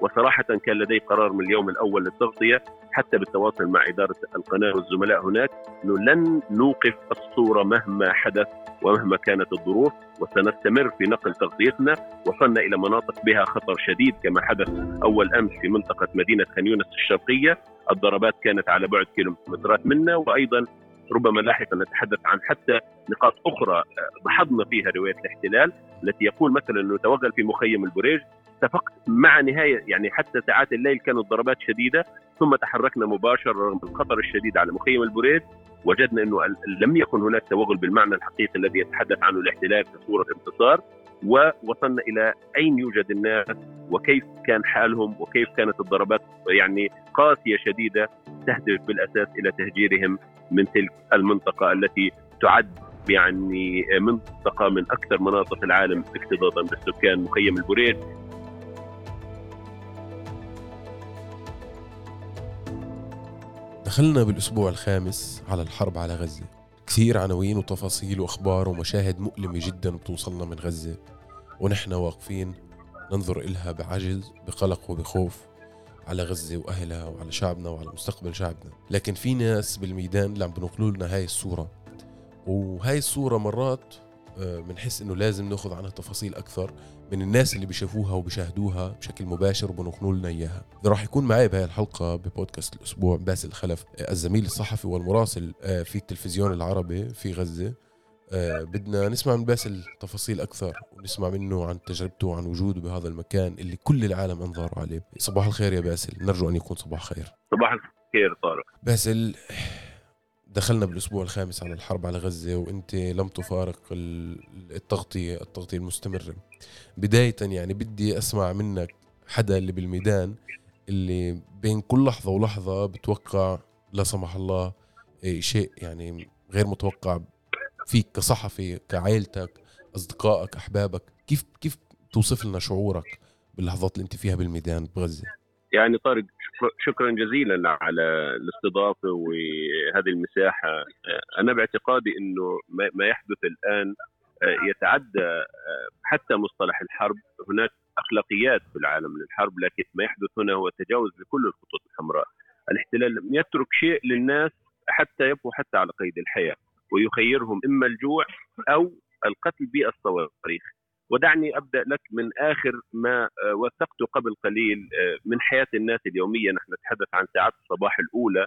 وصراحة 0.00 0.42
كان 0.42 0.78
لدي 0.78 0.98
قرار 0.98 1.32
من 1.32 1.44
اليوم 1.44 1.68
الأول 1.68 2.04
للتغطية 2.04 2.62
حتى 2.92 3.18
بالتواصل 3.18 3.66
مع 3.66 3.88
إدارة 3.88 4.14
القناة 4.36 4.72
والزملاء 4.74 5.26
هناك 5.28 5.50
أنه 5.84 5.98
لن 5.98 6.42
نوقف 6.50 6.94
الصورة 7.12 7.62
مهما 7.62 8.12
حدث 8.12 8.46
ومهما 8.82 9.16
كانت 9.16 9.52
الظروف 9.52 9.92
وسنستمر 10.20 10.90
في 10.90 11.04
نقل 11.04 11.34
تغطيتنا 11.34 11.96
وصلنا 12.26 12.60
إلى 12.60 12.76
مناطق 12.78 13.24
بها 13.24 13.44
خطر 13.44 13.76
شديد 13.78 14.14
كما 14.22 14.40
حدث 14.40 14.68
أول 15.02 15.34
أمس 15.34 15.50
في 15.60 15.68
منطقة 15.68 16.08
مدينة 16.14 16.44
خان 16.56 16.66
يونس 16.66 16.86
الشرقية. 16.86 17.58
الضربات 17.90 18.34
كانت 18.42 18.68
على 18.68 18.86
بعد 18.86 19.06
كيلومترات 19.16 19.86
منا 19.86 20.16
وأيضا 20.16 20.64
ربما 21.12 21.40
لاحقا 21.40 21.76
نتحدث 21.76 22.18
عن 22.24 22.40
حتى 22.42 22.80
نقاط 23.10 23.34
أخرى 23.46 23.82
لاحظنا 24.26 24.64
فيها 24.64 24.90
رواية 24.96 25.14
الاحتلال 25.14 25.72
التي 26.04 26.24
يقول 26.24 26.52
مثلا 26.52 26.80
إنه 26.80 26.98
توغل 26.98 27.32
في 27.32 27.42
مخيم 27.42 27.84
البريج 27.84 28.20
اتفقت 28.62 28.92
مع 29.06 29.40
نهاية 29.40 29.84
يعني 29.86 30.10
حتى 30.10 30.40
ساعات 30.46 30.72
الليل 30.72 30.98
كانت 30.98 31.18
ضربات 31.18 31.56
شديدة 31.60 32.04
ثم 32.38 32.56
تحركنا 32.56 33.06
مباشرة 33.06 33.52
رغم 33.52 33.80
الخطر 33.82 34.18
الشديد 34.18 34.58
على 34.58 34.72
مخيم 34.72 35.02
البريد 35.02 35.42
وجدنا 35.84 36.22
إنه 36.22 36.38
لم 36.80 36.96
يكن 36.96 37.20
هناك 37.22 37.42
توغل 37.50 37.76
بالمعنى 37.76 38.14
الحقيقي 38.14 38.52
الذي 38.56 38.78
يتحدث 38.78 39.22
عنه 39.22 39.38
الاحتلال 39.40 39.84
كصوره 39.84 40.26
انتصار 40.36 40.80
ووصلنا 41.26 42.02
إلى 42.08 42.32
أين 42.56 42.78
يوجد 42.78 43.10
الناس 43.10 43.46
وكيف 43.90 44.24
كان 44.46 44.64
حالهم 44.64 45.16
وكيف 45.18 45.48
كانت 45.56 45.80
الضربات 45.80 46.20
يعني 46.48 46.88
قاسية 47.14 47.56
شديدة 47.56 48.08
تهدف 48.46 48.82
بالأساس 48.86 49.28
إلى 49.38 49.52
تهجيرهم 49.52 50.18
من 50.50 50.64
تلك 50.64 50.92
المنطقة 51.12 51.72
التي 51.72 52.10
تعد 52.42 52.78
يعني 53.08 53.84
منطقة 54.00 54.68
من 54.68 54.82
أكثر 54.90 55.22
مناطق 55.22 55.64
العالم 55.64 56.04
اكتظاظا 56.16 56.62
بالسكان 56.62 57.22
مخيم 57.22 57.56
البريد 57.56 57.96
دخلنا 63.90 64.22
بالأسبوع 64.22 64.68
الخامس 64.68 65.42
على 65.48 65.62
الحرب 65.62 65.98
على 65.98 66.14
غزة. 66.14 66.44
كثير 66.86 67.18
عناوين 67.18 67.56
وتفاصيل 67.56 68.20
وأخبار 68.20 68.68
ومشاهد 68.68 69.20
مؤلمة 69.20 69.66
جدا 69.66 69.90
بتوصلنا 69.96 70.44
من 70.44 70.58
غزة. 70.58 70.96
ونحن 71.60 71.92
واقفين 71.92 72.54
ننظر 73.12 73.40
إلها 73.40 73.72
بعجز 73.72 74.32
بقلق 74.46 74.90
وبخوف 74.90 75.38
على 76.06 76.22
غزة 76.22 76.56
وأهلها 76.56 77.04
وعلى 77.04 77.32
شعبنا 77.32 77.68
وعلى 77.68 77.90
مستقبل 77.92 78.34
شعبنا. 78.34 78.70
لكن 78.90 79.14
في 79.14 79.34
ناس 79.34 79.76
بالميدان 79.76 80.32
اللي 80.32 80.44
عم 80.44 80.50
بنقلوا 80.50 80.90
لنا 80.90 81.14
هاي 81.14 81.24
الصورة. 81.24 81.70
وهاي 82.46 82.98
الصورة 82.98 83.38
مرات 83.38 83.94
بنحس 84.38 85.00
آه، 85.00 85.04
إنه 85.04 85.16
لازم 85.16 85.48
ناخذ 85.48 85.72
عنها 85.72 85.90
تفاصيل 85.90 86.34
أكثر. 86.34 86.72
من 87.12 87.22
الناس 87.22 87.54
اللي 87.54 87.66
بيشوفوها 87.66 88.12
وبيشاهدوها 88.12 88.88
بشكل 88.88 89.26
مباشر 89.26 89.70
وبنقلوا 89.70 90.12
لنا 90.14 90.28
إياها. 90.28 90.64
راح 90.86 91.04
يكون 91.04 91.24
معي 91.24 91.48
بهاي 91.48 91.64
الحلقة 91.64 92.16
ببودكاست 92.16 92.76
الأسبوع 92.76 93.16
باسل 93.16 93.52
خلف 93.52 93.84
آه، 93.98 94.10
الزميل 94.10 94.44
الصحفي 94.44 94.86
والمراسل 94.86 95.54
آه، 95.62 95.82
في 95.82 95.96
التلفزيون 95.96 96.52
العربي 96.52 97.08
في 97.08 97.32
غزة. 97.32 97.74
بدنا 98.72 99.08
نسمع 99.08 99.36
من 99.36 99.44
باسل 99.44 99.84
تفاصيل 100.00 100.40
أكثر 100.40 100.72
ونسمع 100.92 101.30
منه 101.30 101.64
عن 101.64 101.82
تجربته 101.82 102.26
وعن 102.26 102.46
وجوده 102.46 102.80
بهذا 102.80 103.08
المكان 103.08 103.52
اللي 103.58 103.76
كل 103.76 104.04
العالم 104.04 104.42
أنظار 104.42 104.70
عليه. 104.76 105.04
صباح 105.18 105.46
الخير 105.46 105.72
يا 105.72 105.80
باسل. 105.80 106.24
نرجو 106.24 106.48
أن 106.48 106.56
يكون 106.56 106.76
صباح 106.76 107.04
خير. 107.04 107.32
صباح 107.50 107.72
الخير 107.72 108.34
طارق. 108.42 108.64
باسل 108.82 109.34
دخلنا 110.54 110.86
بالأسبوع 110.86 111.22
الخامس 111.22 111.62
على 111.62 111.72
الحرب 111.72 112.06
على 112.06 112.18
غزة 112.18 112.56
وأنت 112.56 112.94
لم 112.94 113.28
تفارق 113.28 113.80
التغطية 113.92 115.40
التغطية 115.40 115.76
المستمرة. 115.76 116.34
بدايه 116.96 117.36
يعني 117.40 117.74
بدي 117.74 118.18
أسمع 118.18 118.52
منك 118.52 118.94
حدا 119.28 119.58
اللي 119.58 119.72
بالميدان 119.72 120.34
اللي 120.88 121.40
بين 121.62 121.80
كل 121.80 122.04
لحظة 122.04 122.30
ولحظة 122.30 122.86
بتوقع 122.86 123.58
لا 123.92 124.04
سمح 124.04 124.34
الله 124.36 124.72
شيء 125.38 125.72
يعني 125.76 126.28
غير 126.52 126.66
متوقع 126.66 127.20
فيك 127.86 128.06
كصحفي 128.14 128.78
كعائلتك 128.88 129.60
أصدقائك 129.96 130.56
أحبابك. 130.56 131.02
كيف 131.26 131.44
كيف 131.60 131.76
توصف 132.12 132.44
لنا 132.44 132.58
شعورك 132.58 133.18
باللحظات 133.54 133.94
اللي 133.96 134.04
أنت 134.04 134.16
فيها 134.16 134.34
بالميدان 134.34 134.88
بغزة؟ 134.96 135.24
يعني 135.72 135.98
طارق 135.98 136.24
شكرا 136.78 137.10
جزيلا 137.10 137.78
على 137.80 138.02
الاستضافة 138.36 139.08
وهذه 139.08 140.08
المساحة. 140.08 140.84
أنا 141.38 141.52
باعتقادي 141.52 142.18
إنه 142.18 142.58
ما 142.94 143.06
يحدث 143.06 143.44
الآن 143.44 143.94
يتعدى 144.68 145.44
حتى 146.04 146.34
مصطلح 146.34 146.80
الحرب. 146.80 147.16
هناك 147.48 147.70
أخلاقيات 147.98 148.62
في 148.72 148.78
العالم 148.78 149.18
للحرب 149.18 149.52
لكن 149.60 149.84
ما 149.94 150.04
يحدث 150.04 150.38
هنا 150.38 150.52
هو 150.52 150.68
تجاوز 150.68 151.10
لكل 151.20 151.46
الخطوط 151.46 151.80
الحمراء. 151.86 152.26
الاحتلال 152.70 153.14
لم 153.14 153.34
يترك 153.34 153.66
شيء 153.72 154.00
للناس 154.04 154.50
حتى 154.88 155.28
يبقوا 155.28 155.52
حتى 155.54 155.76
على 155.76 155.90
قيد 155.98 156.18
الحياة 156.18 156.56
ويخيرهم 156.92 157.60
إما 157.66 157.86
الجوع 157.86 158.24
أو 158.68 158.92
القتل 159.26 159.66
بالصواريخ. 159.66 160.62
ودعني 161.10 161.56
أبدأ 161.56 161.84
لك 161.86 162.00
من 162.12 162.30
آخر 162.38 162.80
ما 162.92 163.28
آه، 163.44 163.54
وثقته 163.54 164.06
قبل 164.12 164.34
قليل 164.44 164.88
آه، 165.00 165.18
من 165.24 165.40
حياة 165.40 165.66
الناس 165.74 166.00
اليومية. 166.06 166.52
نحن 166.52 166.72
نتحدث 166.72 167.08
عن 167.14 167.26
ساعات 167.34 167.52
الصباح 167.62 167.98
الأولى 167.98 168.46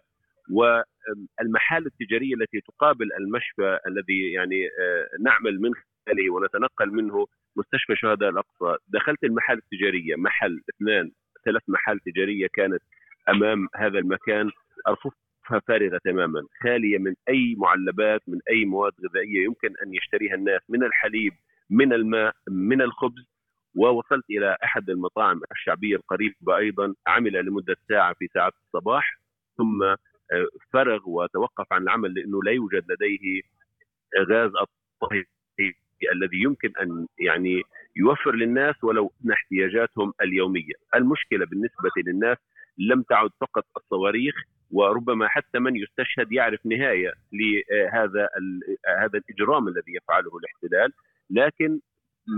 والمحال 0.51 1.85
التجارية 1.85 2.35
التي 2.35 2.61
تقابل 2.61 3.09
المشفى 3.19 3.79
الذي 3.87 4.31
يعني 4.31 4.65
آه، 4.65 5.07
نعمل 5.23 5.61
من 5.61 5.71
خلاله 5.73 6.33
ونتنقل 6.33 6.91
منه 6.91 7.27
مستشفى 7.55 7.95
شهداء 7.95 8.29
الأقصى. 8.29 8.77
دخلت 8.87 9.23
المحال 9.23 9.57
التجارية 9.57 10.15
محل 10.15 10.61
اثنان 10.69 11.11
ثلاث 11.45 11.61
محال 11.67 11.99
تجارية 11.99 12.47
كانت 12.53 12.81
أمام 13.29 13.67
هذا 13.75 13.99
المكان. 13.99 14.51
ارففها 14.87 15.59
فارغة 15.67 15.99
تماما 16.03 16.41
خالية 16.63 16.97
من 16.97 17.13
أي 17.29 17.55
معلبات 17.57 18.21
من 18.27 18.39
أي 18.49 18.65
مواد 18.65 18.93
غذائية 19.05 19.43
يمكن 19.43 19.73
أن 19.83 19.93
يشتريها 19.93 20.35
الناس 20.35 20.61
من 20.69 20.83
الحليب 20.83 21.33
من 21.73 21.93
الماء 21.93 22.33
من 22.49 22.81
الخبز 22.81 23.27
ووصلت 23.75 24.25
إلى 24.29 24.57
أحد 24.63 24.89
المطاعم 24.89 25.41
الشعبية 25.51 25.95
القريبة 25.95 26.57
أيضا 26.57 26.93
عمل 27.07 27.45
لمدة 27.45 27.75
ساعة 27.89 28.13
في 28.13 28.27
ساعات 28.33 28.53
الصباح 28.65 29.19
ثم 29.57 29.83
آه، 29.83 30.47
فرغ 30.73 31.09
وتوقف 31.09 31.73
عن 31.73 31.81
العمل 31.81 32.13
لأنه 32.13 32.43
لا 32.43 32.51
يوجد 32.51 32.91
لديه 32.91 33.41
غاز 34.29 34.51
الطهي 34.55 35.23
الذي 36.13 36.43
يمكن 36.43 36.73
أن 36.81 37.07
يعني 37.19 37.61
يوفر 37.95 38.35
للناس 38.35 38.83
ولو 38.83 39.11
احتياجاتهم 39.33 40.13
اليومية، 40.21 40.73
المشكلة 40.95 41.45
بالنسبة 41.45 41.91
للناس 42.07 42.37
لم 42.77 43.01
تعد 43.01 43.29
فقط 43.41 43.65
الصواريخ 43.77 44.35
وربما 44.71 45.27
حتى 45.27 45.59
من 45.59 45.75
يستشهد 45.75 46.31
يعرف 46.31 46.65
نهاية 46.65 47.13
لهذا 47.33 48.29
هذا 48.99 49.17
الإجرام 49.17 49.67
الذي 49.67 49.95
يفعله 49.95 50.37
الاحتلال. 50.37 50.93
لكن 51.33 51.79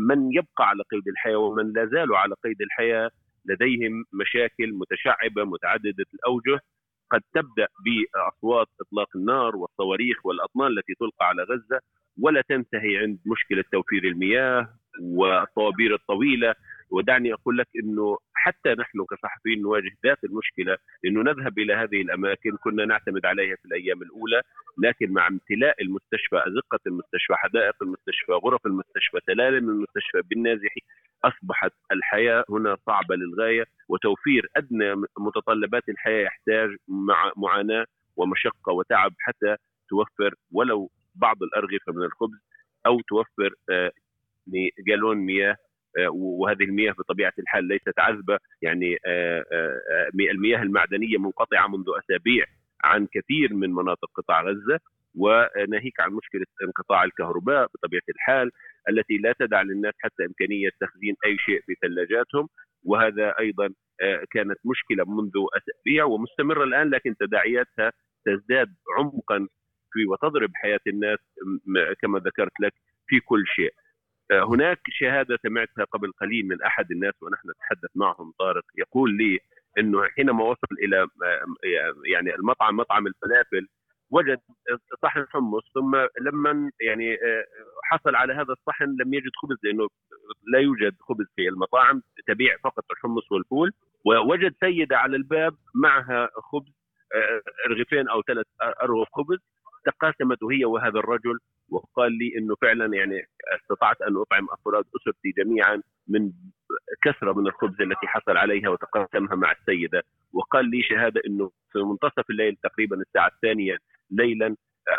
من 0.07 0.31
يبقى 0.33 0.69
على 0.69 0.83
قيد 0.91 1.07
الحياة 1.07 1.38
ومن 1.38 1.73
لا 1.73 1.85
زالوا 1.85 2.17
على 2.17 2.35
قيد 2.44 2.61
الحياة 2.61 3.09
لديهم 3.45 4.06
مشاكل 4.22 4.73
متشعبة 4.73 5.44
متعددة 5.44 6.06
الأوجه 6.13 6.59
قد 7.11 7.22
تبدأ 7.34 7.67
بأصوات 7.85 8.67
إطلاق 8.81 9.07
النار 9.16 9.55
والصواريخ 9.55 10.25
والأطنان 10.25 10.67
التي 10.67 10.94
تلقى 11.00 11.25
على 11.28 11.44
غزة 11.44 11.79
ولا 12.22 12.41
تنتهي 12.50 12.97
عند 12.97 13.19
مشكلة 13.25 13.63
توفير 13.72 14.03
المياه 14.03 14.69
والطوابير 15.01 15.95
الطويلة. 15.95 16.55
ودعني 16.89 17.34
أقول 17.34 17.57
لك 17.57 17.67
إنه 17.84 18.17
حتى 18.45 18.69
نحن 18.69 19.06
كصحفيين 19.09 19.61
نواجه 19.61 19.91
ذات 20.06 20.23
المشكلة 20.23 20.78
انه 21.06 21.22
نذهب 21.22 21.59
إلى 21.59 21.73
هذه 21.73 22.01
الأماكن 22.01 22.57
كنا 22.63 22.85
نعتمد 22.85 23.25
عليها 23.25 23.56
في 23.56 23.66
الأيام 23.66 24.01
الأولى 24.01 24.41
لكن 24.78 25.11
مع 25.11 25.28
امتلاء 25.28 25.81
المستشفى 25.81 26.38
أزقة 26.47 26.79
المستشفى 26.88 27.34
حدائق 27.35 27.75
المستشفى 27.81 28.31
غرف 28.31 28.66
المستشفى 28.66 29.19
سلالم 29.25 29.69
المستشفى 29.69 30.22
بالنازحي 30.29 30.81
أصبحت 31.23 31.72
الحياة 31.91 32.46
هنا 32.49 32.78
صعبة 32.85 33.16
للغاية 33.16 33.66
وتوفير 33.90 34.47
أدنى 34.58 34.96
متطلبات 35.17 35.90
الحياة 35.90 36.25
يحتاج 36.25 36.69
مع 36.87 37.31
معاناة 37.37 37.85
ومشقة 38.16 38.73
وتعب 38.73 39.14
حتى 39.19 39.55
توفر 39.90 40.35
ولو 40.52 40.91
بعض 41.16 41.43
الأرغفة 41.43 41.93
من 41.93 42.03
الخبز 42.03 42.40
أو 42.85 43.02
توفر 43.02 43.53
آه، 43.69 43.91
جالون 44.87 45.17
مياه 45.17 45.58
وهذه 46.09 46.63
المياه 46.63 46.91
بطبيعة 46.91 47.33
الحال 47.39 47.67
ليست 47.67 47.99
عذبة. 47.99 48.37
يعني 48.61 48.97
آه، 49.05 49.45
آه، 49.51 50.09
المياه 50.31 50.61
المعدنية 50.61 51.17
منقطعة 51.17 51.67
منذ 51.67 51.85
أسابيع 52.03 52.45
عن 52.83 53.07
كثير 53.13 53.53
من 53.53 53.69
مناطق 53.73 54.09
قطاع 54.15 54.41
غزة 54.41 54.79
وناهيك 55.15 55.99
عن 55.99 56.11
مشكلة 56.11 56.45
انقطاع 56.63 57.03
الكهرباء 57.03 57.67
بطبيعة 57.73 58.01
الحال 58.09 58.51
التي 58.89 59.17
لا 59.17 59.33
تدع 59.39 59.61
للناس 59.61 59.93
حتى 59.99 60.25
إمكانية 60.25 60.69
تخزين 60.81 61.15
أي 61.25 61.37
شيء 61.37 61.61
في 61.65 61.75
ثلاجاتهم. 61.81 62.47
وهذا 62.83 63.33
أيضا 63.39 63.69
كانت 64.31 64.57
مشكلة 64.65 65.05
منذ 65.07 65.31
أسابيع 65.57 66.05
ومستمرة 66.05 66.63
الآن 66.63 66.89
لكن 66.89 67.15
تداعياتها 67.19 67.91
تزداد 68.25 68.75
عمقا 68.97 69.47
في 69.91 70.05
وتضرب 70.05 70.51
حياة 70.55 70.79
الناس 70.87 71.19
كما 72.01 72.19
ذكرت 72.19 72.59
لك 72.59 72.73
في 73.07 73.19
كل 73.19 73.43
شيء. 73.47 73.73
هناك 74.31 74.79
شهادة 74.89 75.37
سمعتها 75.43 75.83
قبل 75.83 76.11
قليل 76.11 76.47
من 76.47 76.63
أحد 76.63 76.91
الناس 76.91 77.13
ونحن 77.22 77.49
نتحدث 77.49 77.89
معهم 77.95 78.33
طارق 78.39 78.63
يقول 78.77 79.17
لي 79.17 79.39
إنه 79.77 80.03
حينما 80.03 80.43
وصل 80.43 80.75
إلى 80.83 81.07
يعني 82.05 82.35
المطعم 82.35 82.77
مطعم 82.77 83.07
الفلافل 83.07 83.67
وجد 84.11 84.39
صحن 85.01 85.25
حمص 85.29 85.63
ثم 85.73 85.95
لما 86.22 86.72
يعني 86.81 87.13
آه، 87.13 87.45
حصل 87.83 88.16
على 88.16 88.33
هذا 88.33 88.53
الصحن 88.53 88.85
لم 88.85 89.13
يجد 89.13 89.31
خبز 89.41 89.57
لأنه 89.63 89.87
لا 90.53 90.59
يوجد 90.59 90.95
خبز 91.01 91.25
في 91.35 91.47
المطاعم 91.47 92.01
تبيع 92.28 92.57
فقط 92.63 92.83
الحمص 92.91 93.31
والفول 93.31 93.71
ووجد 94.05 94.55
سيدة 94.59 94.97
على 94.97 95.16
الباب 95.16 95.55
معها 95.75 96.29
خبز 96.33 96.73
آه، 97.16 97.41
رغيفين 97.69 98.07
أو 98.09 98.21
ثلاث 98.21 98.45
أرغف 98.83 99.07
خبز 99.13 99.39
تقاسمت 99.85 100.43
هي 100.52 100.66
وهذا 100.66 100.99
الرجل 100.99 101.37
وقال 101.70 102.11
لي 102.11 102.37
إنه 102.37 102.55
فعلا 102.61 102.96
يعني 102.97 103.28
استطعت 103.61 104.02
أن 104.02 104.17
أطعم 104.17 104.47
أفراد 104.52 104.85
أسرتي 104.96 105.32
جميعا 105.37 105.82
من 106.08 106.32
كثرة 107.03 107.34
من 107.34 107.47
الخبز 107.47 107.82
التي 107.82 108.08
حصل 108.08 108.37
عليها 108.37 108.70
وتقاسمها 108.70 109.35
مع 109.35 109.52
السيدة. 109.52 110.03
وقال 110.34 110.70
لي 110.70 110.82
شهادة 110.82 111.22
إنه 111.28 111.52
في 111.72 111.79
منتصف 111.79 112.29
الليل 112.29 112.55
تقريبا 112.64 112.96
الساعة 112.96 113.28
الثانية 113.28 113.78
ليلا 114.11 114.55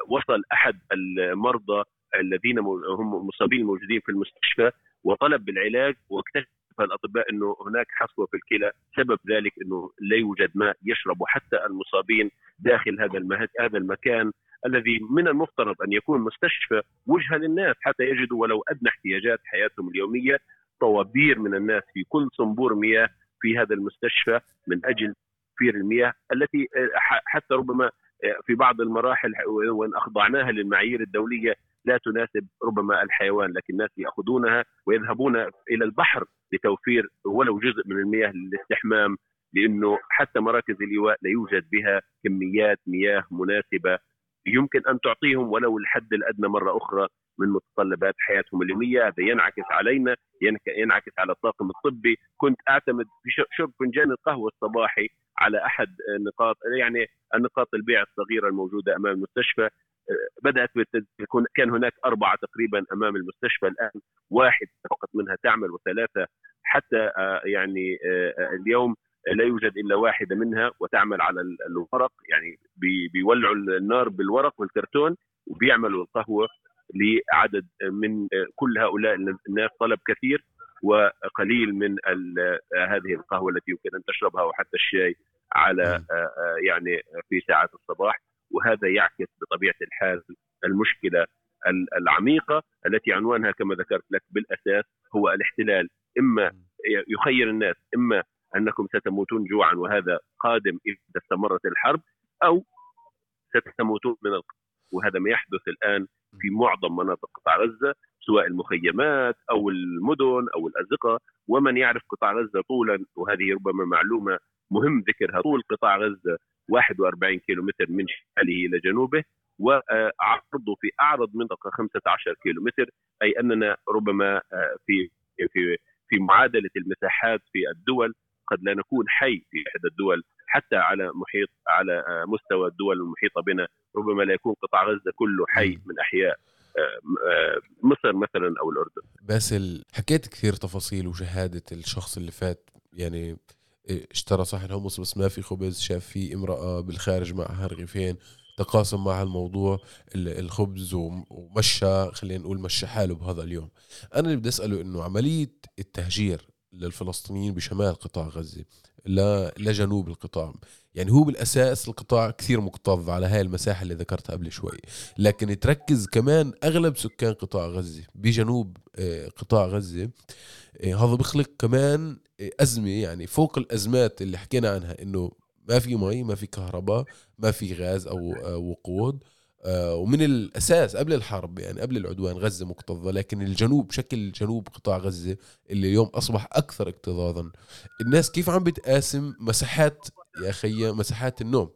وصل 0.08 0.42
أحد 0.52 0.78
المرضى 0.92 1.84
الذين 2.14 2.58
هم 2.98 3.26
مصابين 3.26 3.60
الموجودين 3.60 4.00
في 4.00 4.12
المستشفى 4.12 4.70
وطلب 5.04 5.44
بالعلاج 5.44 5.94
واكتشف 6.08 6.48
الأطباء 6.80 7.30
إنه 7.32 7.56
هناك 7.66 7.86
حصوة 7.90 8.26
في 8.26 8.36
الكلى. 8.36 8.72
سبب 8.96 9.18
ذلك 9.30 9.52
إنه 9.62 9.90
لا 10.00 10.16
يوجد 10.16 10.50
ماء 10.54 10.76
يشرب 10.84 11.16
حتى 11.26 11.66
المصابين 11.66 12.30
داخل 12.58 13.00
هذا 13.00 13.48
هذا 13.60 13.78
المكان. 13.78 14.32
الذي 14.66 14.98
من 15.10 15.28
المفترض 15.28 15.82
أن 15.82 15.92
يكون 15.92 16.20
مستشفى 16.20 16.82
وجهه 17.06 17.36
للناس 17.36 17.76
حتى 17.80 18.02
يجدوا 18.02 18.40
ولو 18.40 18.62
أدنى 18.68 18.88
احتياجات 18.88 19.38
حياتهم 19.44 19.88
اليومية 19.88 20.38
طوابير 20.80 21.38
من 21.38 21.54
الناس 21.54 21.82
في 21.94 22.04
كل 22.08 22.28
صنبور 22.32 22.74
مياه 22.74 23.08
في 23.40 23.58
هذا 23.58 23.74
المستشفى 23.74 24.40
من 24.66 24.80
أجل 24.84 25.14
توفير 25.56 25.74
المياه 25.74 26.12
التي 26.32 26.68
آه، 26.76 26.88
حتى 27.26 27.54
ربما 27.54 27.84
آه، 28.24 28.36
في 28.46 28.54
بعض 28.54 28.80
المراحل 28.80 29.32
وإن 29.48 29.94
أخضعناها 29.94 30.52
للمعايير 30.52 31.00
الدولية 31.00 31.54
لا 31.84 31.98
تناسب 32.04 32.46
ربما 32.64 33.02
الحيوان 33.02 33.50
لكن 33.50 33.72
الناس 33.72 33.90
يأخذونها 33.96 34.64
ويذهبون 34.86 35.36
إلى 35.70 35.84
البحر 35.84 36.24
لتوفير 36.52 37.08
ولو 37.24 37.58
جزء 37.58 37.82
من 37.86 37.96
المياه 37.96 38.32
للاستحمام 38.32 39.16
لأنه 39.54 39.98
حتى 40.10 40.40
مراكز 40.40 40.82
الايواء 40.82 41.16
لا 41.22 41.30
يوجد 41.30 41.64
بها 41.72 42.02
كميات 42.24 42.78
مياه 42.86 43.24
مناسبة 43.30 43.98
يمكن 44.46 44.80
أن 44.88 45.00
تعطيهم 45.00 45.48
ولو 45.52 45.78
الحد 45.78 46.12
الأدنى 46.12 46.48
مرة 46.48 46.76
أخرى 46.76 47.08
من 47.38 47.48
متطلبات 47.48 48.14
حياتهم 48.18 48.62
اليومية، 48.62 49.06
هذا 49.06 49.14
ينعكس 49.18 49.64
علينا، 49.70 50.16
ينعكس 50.78 51.12
على 51.18 51.32
الطاقم 51.32 51.70
الطبي، 51.70 52.16
كنت 52.36 52.58
أعتمد 52.68 53.06
في 53.22 53.30
شرب 53.50 53.72
فنجان 53.80 54.10
القهوة 54.10 54.48
الصباحي 54.48 55.08
على 55.38 55.64
أحد 55.64 55.88
نقاط 56.26 56.56
يعني 56.78 57.06
النقاط 57.34 57.74
البيع 57.74 58.02
الصغيرة 58.02 58.48
الموجودة 58.48 58.96
أمام 58.96 59.12
المستشفى. 59.12 59.68
بدأت 60.44 60.70
يكون 61.20 61.46
كان 61.54 61.70
هناك 61.70 61.92
أربعة 62.04 62.36
تقريبا 62.36 62.84
أمام 62.92 63.16
المستشفى 63.16 63.66
الآن. 63.66 64.00
واحد 64.30 64.66
فقط 64.90 65.08
منها 65.14 65.36
تعمل 65.42 65.70
وثلاثة 65.70 66.26
حتى 66.62 67.10
آه، 67.18 67.40
يعني 67.44 67.98
آه، 68.06 68.50
اليوم 68.54 68.96
لا 69.34 69.44
يوجد 69.44 69.78
إلا 69.78 69.94
واحدة 69.94 70.36
منها 70.36 70.70
وتعمل 70.80 71.20
على 71.20 71.40
الورق 71.68 72.12
يعني 72.30 72.58
بيولعوا 73.12 73.54
النار 73.54 74.08
بالورق 74.08 74.60
والكرتون 74.60 75.16
وبيعملوا 75.46 76.04
القهوة 76.04 76.48
لعدد 76.94 77.66
من 77.82 78.28
كل 78.54 78.78
هؤلاء 78.78 79.14
الناس 79.48 79.70
طلب 79.80 79.98
كثير 80.06 80.44
وقليل 80.82 81.74
من 81.74 81.96
هذه 82.88 83.14
القهوة 83.14 83.50
التي 83.52 83.70
يمكن 83.70 83.96
أن 83.96 84.02
تشربها 84.06 84.42
وحتى 84.42 84.74
الشاي 84.74 85.14
على 85.52 86.02
يعني 86.66 87.02
في 87.28 87.40
ساعات 87.46 87.74
الصباح. 87.74 88.20
وهذا 88.50 88.88
يعكس 88.88 89.26
بطبيعة 89.42 89.74
الحال 89.82 90.22
المشكلة 90.64 91.26
العميقة 91.98 92.62
التي 92.86 93.12
عنوانها 93.12 93.50
كما 93.50 93.74
ذكرت 93.74 94.04
لك 94.10 94.22
بالأساس 94.30 94.84
هو 95.16 95.30
الاحتلال. 95.30 95.88
إما 96.18 96.52
يخير 97.08 97.50
الناس 97.50 97.76
إما 97.96 98.22
أنكم 98.56 98.86
ستموتون 98.86 99.44
جوعا 99.44 99.74
وهذا 99.74 100.18
قادم 100.38 100.78
إذا 100.86 101.22
استمرت 101.22 101.64
الحرب 101.66 102.00
أو 102.44 102.64
ستموتون 103.72 104.16
من 104.22 104.32
القتل 104.32 104.66
وهذا 104.92 105.18
ما 105.18 105.30
يحدث 105.30 105.68
الآن 105.68 106.06
في 106.40 106.50
معظم 106.50 106.96
مناطق 106.96 107.30
قطاع 107.34 107.56
غزة 107.56 107.94
سواء 108.26 108.46
المخيمات 108.46 109.36
أو 109.50 109.68
المدن 109.70 110.46
أو 110.54 110.68
الأزقة. 110.68 111.20
ومن 111.48 111.76
يعرف 111.76 112.02
قطاع 112.08 112.32
غزة 112.32 112.62
طولا 112.68 113.04
وهذه 113.16 113.52
ربما 113.54 113.84
معلومة 113.84 114.38
مهم 114.70 115.04
ذكرها 115.08 115.40
طول 115.42 115.62
قطاع 115.70 115.96
غزة 115.96 116.38
41 116.68 117.38
كيلومتر 117.38 117.86
من 117.88 118.04
شماله 118.08 118.66
إلى 118.66 118.78
جنوبه 118.78 119.24
وعرضه 119.58 120.74
في 120.80 120.90
أعرض 121.00 121.30
منطقة 121.34 121.70
15 121.70 122.34
كيلومتر. 122.42 122.90
أي 123.22 123.32
أننا 123.40 123.76
ربما 123.88 124.36
آه، 124.36 124.76
في 124.86 125.10
في 125.36 125.76
في 126.08 126.18
معادلة 126.18 126.70
المساحات 126.76 127.40
في 127.52 127.58
الدول 127.70 128.14
قد 128.46 128.58
لا 128.62 128.74
نكون 128.74 129.04
حي 129.08 129.36
في 129.50 129.58
إحدى 129.68 129.88
الدول 129.90 130.22
حتى 130.46 130.76
على 130.76 131.10
محيط 131.14 131.48
على 131.68 131.92
آه، 131.92 132.24
مستوى 132.28 132.68
الدول 132.68 132.96
المحيطة 132.96 133.40
بنا 133.46 133.68
ربما 133.96 134.22
لا 134.22 134.34
يكون 134.34 134.54
قطاع 134.62 134.84
غزة 134.84 135.12
كله 135.14 135.44
حي 135.48 135.78
من 135.86 135.98
أحياء 136.00 136.36
آه، 136.78 136.98
آه، 137.30 137.60
مصر 137.82 138.12
مثلا 138.12 138.54
أو 138.60 138.70
الأردن. 138.70 139.02
باسل 139.22 139.84
حكيت 139.92 140.26
كثير 140.26 140.52
تفاصيل 140.52 141.06
وشهادة 141.06 141.62
الشخص 141.72 142.16
اللي 142.16 142.30
فات 142.30 142.70
يعني 142.92 143.36
اشترى 144.10 144.44
صحن 144.44 144.68
حمص 144.72 145.00
بس 145.00 145.16
ما 145.16 145.28
في 145.28 145.42
خبز 145.42 145.80
شاف 145.80 146.04
في 146.06 146.34
امرأة 146.34 146.80
بالخارج 146.80 147.34
معها 147.34 147.66
رغيفين 147.66 148.16
تقاسم 148.56 149.04
مع 149.04 149.22
الموضوع 149.22 149.78
الخبز 150.14 150.94
ومشى 150.94 152.10
خلينا 152.12 152.42
نقول 152.42 152.60
مشى 152.60 152.86
حاله 152.86 153.14
بهذا 153.14 153.42
اليوم. 153.42 153.70
أنا 154.14 154.26
اللي 154.26 154.36
بدي 154.36 154.48
أسأله 154.48 154.80
إنه 154.80 155.02
عملية 155.02 155.52
التهجير 155.78 156.46
للفلسطينيين 156.76 157.54
بشمال 157.54 157.94
قطاع 157.94 158.28
غزة 158.28 158.64
لجنوب 159.58 160.08
القطاع. 160.08 160.52
يعني 160.94 161.12
هو 161.12 161.24
بالأساس 161.24 161.88
القطاع 161.88 162.30
كثير 162.30 162.60
مكتظ 162.60 163.10
على 163.10 163.26
هاي 163.26 163.40
المساحة 163.40 163.82
اللي 163.82 163.94
ذكرتها 163.94 164.32
قبل 164.32 164.52
شوي. 164.52 164.78
لكن 165.18 165.60
تركز 165.60 166.06
كمان 166.06 166.52
أغلب 166.64 166.96
سكان 166.96 167.34
قطاع 167.34 167.66
غزة 167.66 168.02
بجنوب 168.14 168.76
آه، 168.96 169.28
قطاع 169.28 169.66
غزة. 169.66 170.10
آه، 170.80 170.94
هذا 170.94 171.14
بيخلق 171.14 171.50
كمان 171.58 172.18
آه، 172.40 172.50
أزمة 172.60 172.90
يعني 172.90 173.26
فوق 173.26 173.58
الأزمات 173.58 174.22
اللي 174.22 174.38
حكينا 174.38 174.70
عنها 174.70 175.02
إنه 175.02 175.32
ما 175.68 175.78
في 175.78 175.96
مي 175.96 176.22
ما 176.22 176.34
في 176.34 176.46
كهرباء 176.46 177.04
ما 177.38 177.50
في 177.50 177.74
غاز 177.74 178.06
أو 178.06 178.34
وقود. 178.70 179.22
ومن 179.68 180.22
الأساس 180.22 180.96
قبل 180.96 181.12
الحرب 181.12 181.58
يعني 181.58 181.80
قبل 181.80 181.96
العدوان 181.96 182.36
غزة 182.36 182.66
مكتظة 182.66 183.10
لكن 183.10 183.42
الجنوب 183.42 183.92
شكل 183.92 184.32
جنوب 184.32 184.68
قطاع 184.68 184.96
غزة 184.96 185.36
اللي 185.70 185.88
اليوم 185.88 186.06
أصبح 186.06 186.48
أكثر 186.52 186.88
اكتظاظا. 186.88 187.50
الناس 188.00 188.30
كيف 188.30 188.50
عم 188.50 188.64
بتقاسم 188.64 189.34
مساحات 189.40 190.08
يا 190.44 190.50
أخي 190.50 190.90
مساحات 190.92 191.40
النوم؟ 191.40 191.70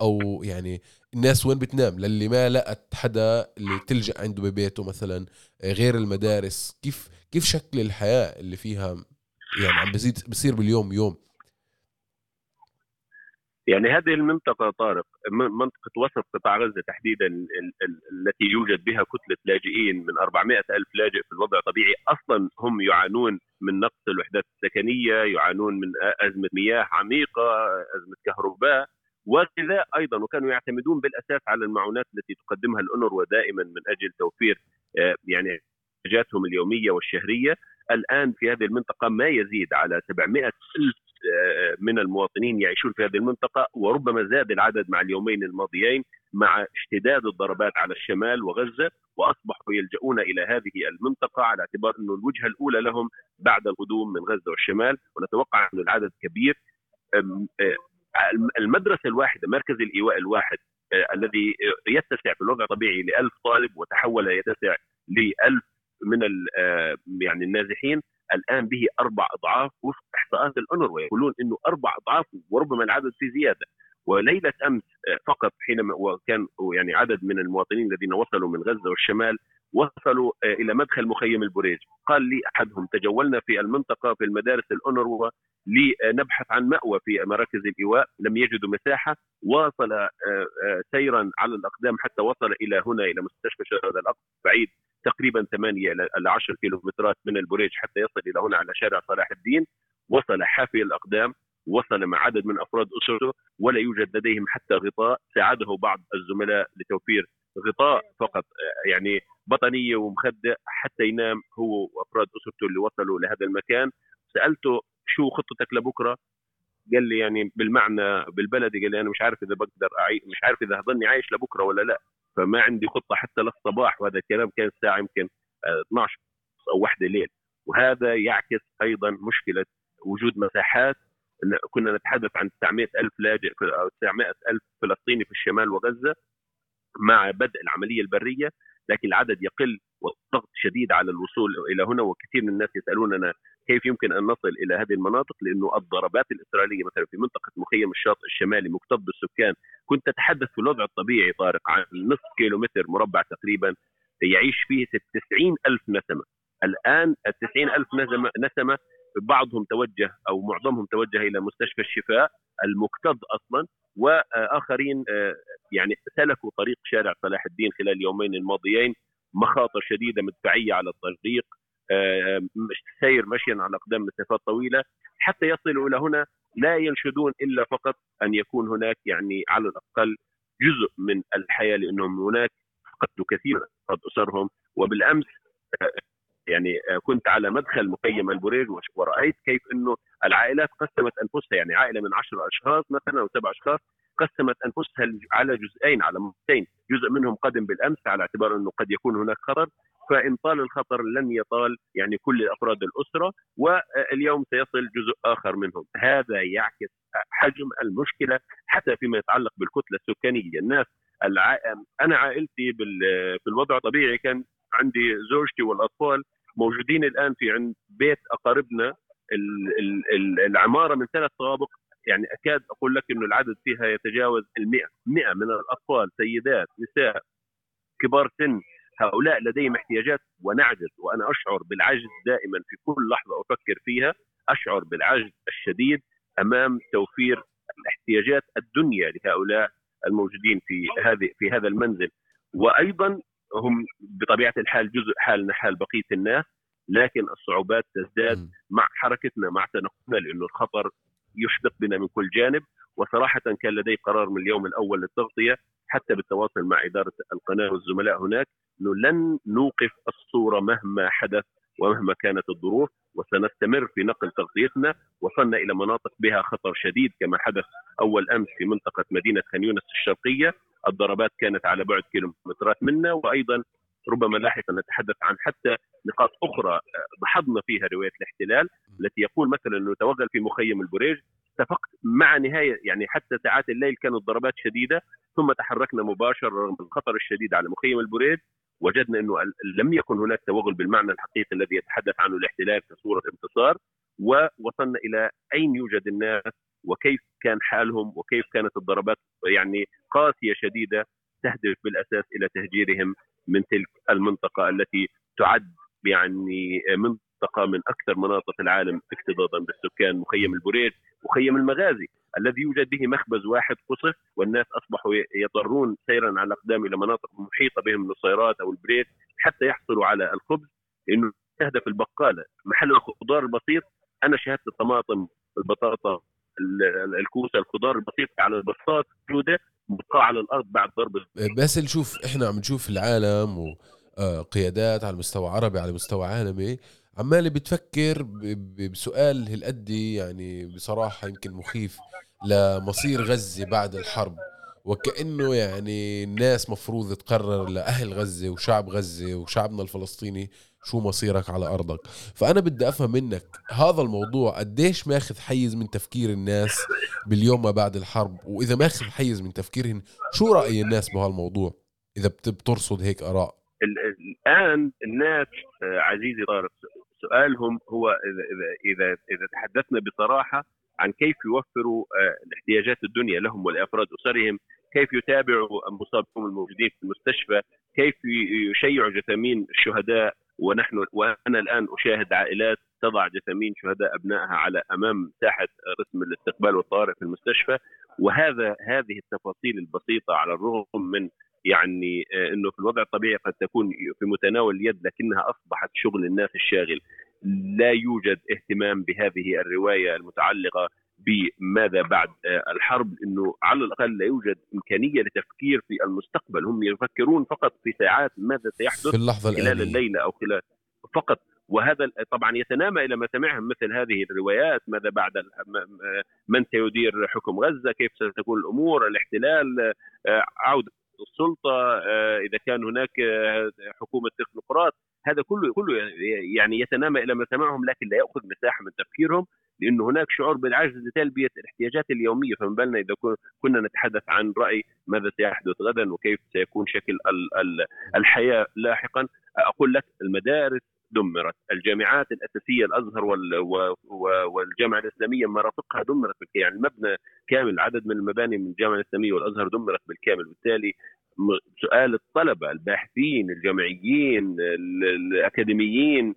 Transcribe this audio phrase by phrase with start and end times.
[0.00, 0.82] أو يعني
[1.14, 5.26] الناس وين بتنام؟ للي ما لقت حدا اللي تلجأ عنده ببيته مثلا
[5.64, 6.76] غير المدارس.
[6.82, 9.04] كيف كيف شكل الحياة اللي فيها
[9.60, 11.16] يعني عم بزيد بصير باليوم يوم؟
[13.66, 17.26] يعني هذه المنطقة طارق منطقة وسط قطاع غزة تحديدا
[18.12, 23.38] التي يوجد بها كتلة لاجئين من 400 ألف لاجئ في الوضع الطبيعي أصلا هم يعانون
[23.60, 27.66] من نقص الوحدات السكنية يعانون من أزمة مياه عميقة
[27.96, 28.86] أزمة كهرباء
[29.26, 34.58] وكذا أيضا وكانوا يعتمدون بالأساس على المعونات التي تقدمها الأونروا دائما من أجل توفير
[34.98, 35.58] آه، يعني
[36.06, 37.54] احتياجاتهم اليومية والشهرية.
[37.90, 41.11] الآن في هذه المنطقة ما يزيد على 700 ألف
[41.80, 47.72] من المواطنين يعيشون في هذه المنطقة وربما زاد العدد مع اليومين الماضيين مع اشتداد الضربات
[47.76, 53.66] على الشمال وغزة وأصبحوا يلجؤون إلى هذه المنطقة على اعتبار أنه الوجهة الأولى لهم بعد
[53.66, 56.54] القدوم من غزة والشمال ونتوقع أن العدد كبير.
[58.58, 60.58] المدرسة الواحدة مركز الإيواء الواحد
[61.14, 61.54] الذي
[61.88, 64.76] يتسع في الوضع الطبيعي ل 1000 طالب وتحول يتسع
[65.08, 65.62] ل 1000
[66.06, 66.18] من
[67.22, 68.00] يعني النازحين
[68.34, 73.66] الآن به أربع أضعاف وفق إحصاءات الانروا يقولون إنه أربع أضعاف وربما العدد في زيادة.
[74.06, 74.82] وليلة أمس
[75.26, 79.38] فقط حينما وكان يعني عدد من المواطنين الذين وصلوا من غزة والشمال
[79.72, 81.78] وصلوا إلى مدخل مخيم البريج.
[82.06, 85.30] قال لي أحدهم تجولنا في المنطقة في المدارس الانروا
[85.66, 88.06] لنبحث عن مأوى في مراكز الإيواء.
[88.20, 89.16] لم يجدوا مساحة.
[89.42, 94.68] واصل آه، آه، سيرا على الأقدام حتى وصل إلى هنا إلى مستشفى شهداء الأقصى بعيد
[95.04, 99.66] تقريبا 8 إلى 10 كيلومترات من البريج حتى يصل إلى هنا على شارع صلاح الدين.
[100.08, 101.34] وصل حافي الأقدام
[101.66, 105.20] وصل مع عدد من أفراد أسرته ولا يوجد لديهم حتى غطاء.
[105.34, 107.26] ساعده بعض الزملاء لتوفير
[107.68, 108.44] غطاء فقط
[108.86, 113.90] يعني بطانيه ومخدة حتى ينام هو وأفراد أسرته اللي وصلوا لهذا المكان.
[114.34, 116.16] سألته شو خطتك لبكرة؟
[116.94, 120.62] قال لي يعني بالمعنى بالبلدي قال لي أنا مش عارف إذا بقدر اعيش مش عارف
[120.62, 121.98] إذا هضلني عايش لبكرة ولا لا.
[122.36, 125.28] فما عندي خطة حتى للصباح وهذا الكلام كان الساعة يمكن
[125.88, 126.18] 12
[126.74, 127.28] أو 1 ليل.
[127.66, 129.64] وهذا يعكس أيضا مشكلة
[130.06, 130.96] وجود مساحات.
[131.70, 136.14] كنا نتحدث عن 900 ألف لاجئ أو 900 ألف فلسطيني في الشمال وغزة
[137.08, 138.48] مع بدء العملية البرية
[138.88, 143.32] لكن العدد يقل والضغط شديد على الوصول إلى هنا وكثير من الناس يسألوننا
[143.66, 148.26] كيف يمكن أن نصل إلى هذه المناطق؟ لأنه الضربات الإسرائيلية مثلا في منطقة مخيم الشاطئ
[148.26, 149.54] الشمالي مكتظ بالسكان
[149.86, 153.74] كنت أتحدث في الوضع الطبيعي طارق عن نصف كيلومتر مربع تقريبا
[154.22, 156.24] يعيش فيه 90 ألف نسمة.
[156.64, 158.78] الآن ال 90 ألف نسمة, نسمة
[159.22, 162.30] بعضهم توجه أو معظمهم توجه إلى مستشفى الشفاء
[162.64, 163.66] المكتظ أصلا
[163.96, 165.34] وآخرين آه،
[165.72, 168.94] يعني سلكوا طريق شارع صلاح الدين خلال اليومين الماضيين
[169.34, 171.46] مخاطر شديدة مدفعية على الطريق
[173.00, 174.82] سير مشيا على أقدام مسافات طويلة
[175.18, 180.16] حتى يصلوا إلى هنا لا ينشدون إلا فقط أن يكون هناك يعني على الأقل
[180.62, 182.50] جزء من الحياة لأنهم هناك
[182.84, 183.56] فقدوا كثير
[183.90, 185.24] من اسرهم وبالأمس
[185.82, 185.90] آه،
[186.46, 192.00] يعني آه، كنت على مدخل مخيم البريج ورأيت كيف إنه العائلات قسمت أنفسها يعني عائلة
[192.00, 193.80] من عشر أشخاص مثلا أو سبع أشخاص
[194.18, 199.16] قسمت أنفسها على جزئين على مرتين جزء منهم قدم بالأمس على اعتبار إنه قد يكون
[199.16, 199.68] هناك خطر.
[200.10, 205.84] فإن طال الخطر لن يطال يعني كل أفراد الأسرة واليوم سيصل جزء آخر منهم.
[205.96, 206.90] هذا يعكس
[207.30, 210.58] حجم المشكلة حتى فيما يتعلق بالكتلة السكانية.
[210.58, 210.86] الناس
[211.24, 211.58] الع...
[212.00, 212.98] أنا عائلتي بال...
[213.44, 214.44] في الوضع الطبيعي كان
[214.74, 216.22] عندي زوجتي والأطفال
[216.56, 218.94] موجودين الآن في عند بيت أقاربنا.
[220.46, 221.68] العمارة من ثلاث طوابق
[222.06, 227.22] يعني أكاد أقول لك إنه العدد فيها يتجاوز ال100 100 من الأطفال سيدات نساء
[228.00, 228.60] كبار سن
[229.00, 234.14] هؤلاء لديهم احتياجات ونعجز وأنا أشعر بالعجز دائما في كل لحظة أفكر فيها
[234.48, 236.02] أشعر بالعجز الشديد
[236.38, 237.42] أمام توفير
[237.78, 239.70] الاحتياجات الدنيا لهؤلاء
[240.06, 242.08] الموجودين في هذه في هذا المنزل.
[242.54, 243.20] وأيضا
[243.54, 246.44] هم بطبيعة الحال جزء حالنا حال بقية الناس
[246.88, 250.90] لكن الصعوبات تزداد مع حركتنا مع تنقلنا لأنه الخطر
[251.36, 252.62] يشبق بنا من كل جانب.
[252.96, 255.56] وصراحه كان لدي قرار من اليوم الأول للتغطية
[255.92, 258.46] حتى بالتواصل مع إدارة القناة والزملاء هناك
[258.80, 261.44] إنه لن نوقف الصورة مهما حدث
[261.80, 267.64] ومهما كانت الظروف وسنستمر في نقل تغطيتنا وصلنا إلى مناطق بها خطر شديد كما حدث
[268.00, 270.54] أول أمس في منطقة مدينة خان يونس الشرقية.
[270.88, 273.62] الضربات كانت على بعد كيلومترات منا وأيضا
[274.08, 276.80] ربما لاحقا نتحدث عن حتى نقاط أخرى
[277.22, 278.68] لاحظنا فيها رواية الاحتلال
[279.00, 281.18] التي يقول مثلا إنه توغل في مخيم البريج
[281.58, 285.00] اتفقت مع نهاية يعني حتى ساعات الليل كانت ضربات شديدة
[285.36, 288.38] ثم تحركنا مباشرة رغم الخطر الشديد على مخيم البريج
[288.80, 289.34] وجدنا إنه
[289.78, 293.76] لم يكن هناك توغل بالمعنى الحقيقي الذي يتحدث عنه الاحتلال كصوره انتصار
[294.18, 296.52] ووصلنا إلى أين يوجد الناس
[296.84, 299.16] وكيف كان حالهم وكيف كانت الضربات
[299.46, 301.04] يعني قاسية شديدة
[301.42, 303.14] تهدف بالأساس إلى تهجيرهم
[303.48, 305.74] من تلك المنطقة التي تعد
[306.06, 310.92] يعني منطقه من أكثر مناطق العالم اكتظاظا بالسكان مخيم البريج
[311.30, 312.06] مخيم المغازي
[312.38, 317.82] الذي يوجد به مخبز واحد قصف والناس أصبحوا يضطرون سيرا على الأقدام إلى مناطق محيطة
[317.86, 319.06] بهم من الصيرات أو البريد
[319.38, 320.68] حتى يحصلوا على الخبز.
[321.08, 323.82] لأنه تهدف البقالة محل الخضار البسيط
[324.24, 325.26] أنا شاهدت الطماطم
[325.58, 326.20] البطاطا
[327.20, 329.58] الكوسة الخضار البسيط على البساط موجوده
[329.88, 331.12] مبقى على الأرض بعد ضرب
[331.58, 333.74] بس نشوف إحنا عم نشوف العالم
[334.18, 336.78] وقيادات على مستوى عربي على مستوى عالمي.
[337.18, 338.22] عمالي بتفكر
[338.90, 341.98] بسؤال هالقد يعني بصراحة يمكن مخيف
[342.46, 344.36] لمصير غزة بعد الحرب
[344.84, 350.50] وكأنه يعني الناس مفروض تقرر لأهل غزة وشعب غزة وشعبنا الفلسطيني
[350.84, 352.06] شو مصيرك على أرضك.
[352.34, 356.78] فأنا بدي أفهم منك هذا الموضوع قديش ماخذ حيز من تفكير الناس
[357.26, 360.02] باليوم ما بعد الحرب؟ وإذا ماخذ حيز من تفكيرهم
[360.32, 361.74] شو رأي الناس بهالموضوع؟
[362.16, 363.62] إذا بترصد هيك آراء.
[363.82, 365.46] الآن الناس
[365.82, 366.72] عزيزي طارق
[367.22, 370.64] سؤالهم هو اذا اذا اذا تحدثنا بصراحة
[370.98, 372.04] عن كيف يوفروا
[372.46, 374.58] الاحتياجات الدنيا لهم ولافراد أسرهم
[374.92, 377.60] كيف يتابعوا المصابين الموجودين في المستشفى
[377.96, 378.14] كيف
[378.70, 385.68] يشيعوا جثامين الشهداء ونحن وأنا الآن أشاهد عائلات تضع جثامين شهداء أبنائها على أمام ساحه
[386.00, 387.78] رسم الاستقبال والطوارئ في المستشفى.
[388.18, 391.28] وهذا هذه التفاصيل البسيطة على الرغم من
[391.64, 397.00] يعني إنه في الوضع الطبيعي قد تكون في متناول اليد لكنها أصبحت شغل الناس الشاغل.
[397.78, 400.88] لا يوجد اهتمام بهذه الرواية المتعلقة
[401.18, 402.28] بماذا بعد
[402.76, 406.64] الحرب إنه على الأقل لا يوجد إمكانية لتفكير في المستقبل.
[406.64, 409.82] هم يفكرون فقط في ساعات ماذا سيحدث في اللحظة خلال الآنية.
[409.82, 410.60] الليلة أو خلال
[411.14, 411.38] فقط.
[411.68, 415.32] وهذا طبعا يتنامى إلى ما سمعهم مثل هذه الروايات ماذا بعد
[416.48, 419.92] من سيدير حكم غزة كيف ستكون الأمور الاحتلال
[420.66, 420.92] عوده
[421.22, 421.98] السلطة
[422.38, 423.10] إذا كان هناك
[424.00, 424.92] حكومة تكنوقراط
[425.26, 425.94] هذا كله كله
[426.56, 429.46] يعني يتنامى إلى ما سمعهم لكن لا يأخذ مساحة من تفكيرهم
[429.80, 432.54] لأنه هناك شعور بالعجز لتلبيه الاحتياجات اليومية.
[432.60, 433.14] فما بالنا إذا
[433.60, 437.18] كنا نتحدث عن رأي ماذا سيحدث غدا وكيف سيكون شكل
[438.16, 439.28] الحياة لاحقا.
[439.56, 440.80] أقول لك المدارس
[441.12, 441.54] دمرت.
[441.72, 443.24] الجامعات الأساسية الأزهر
[444.46, 447.16] والجامعة الإسلامية مرافقها دمرت بالكامل يعني المبنى
[447.48, 450.44] كامل عدد من المباني من الجامعة الإسلامية والأزهر دمرت بالكامل.
[450.44, 450.92] بالتالي
[451.80, 456.34] سؤال الطلبة الباحثين الجامعيين الأكاديميين